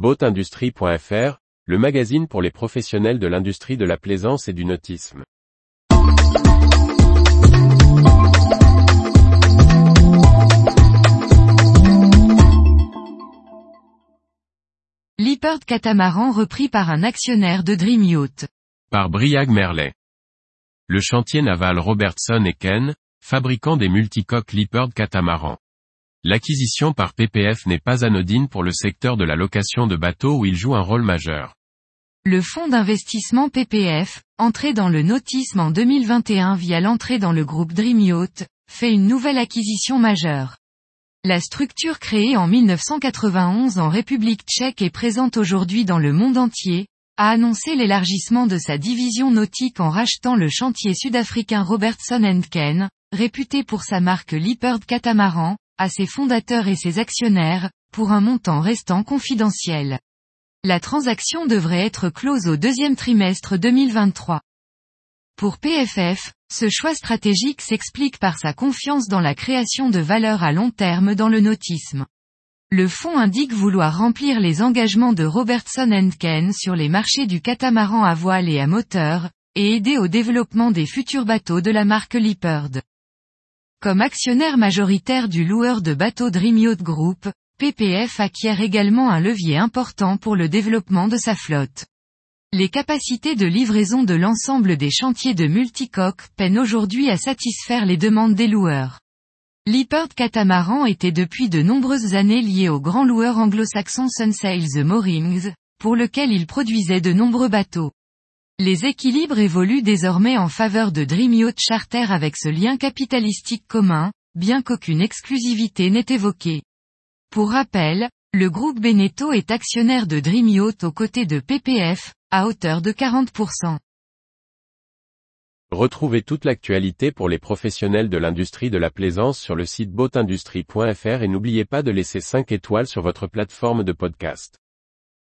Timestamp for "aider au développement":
79.76-80.72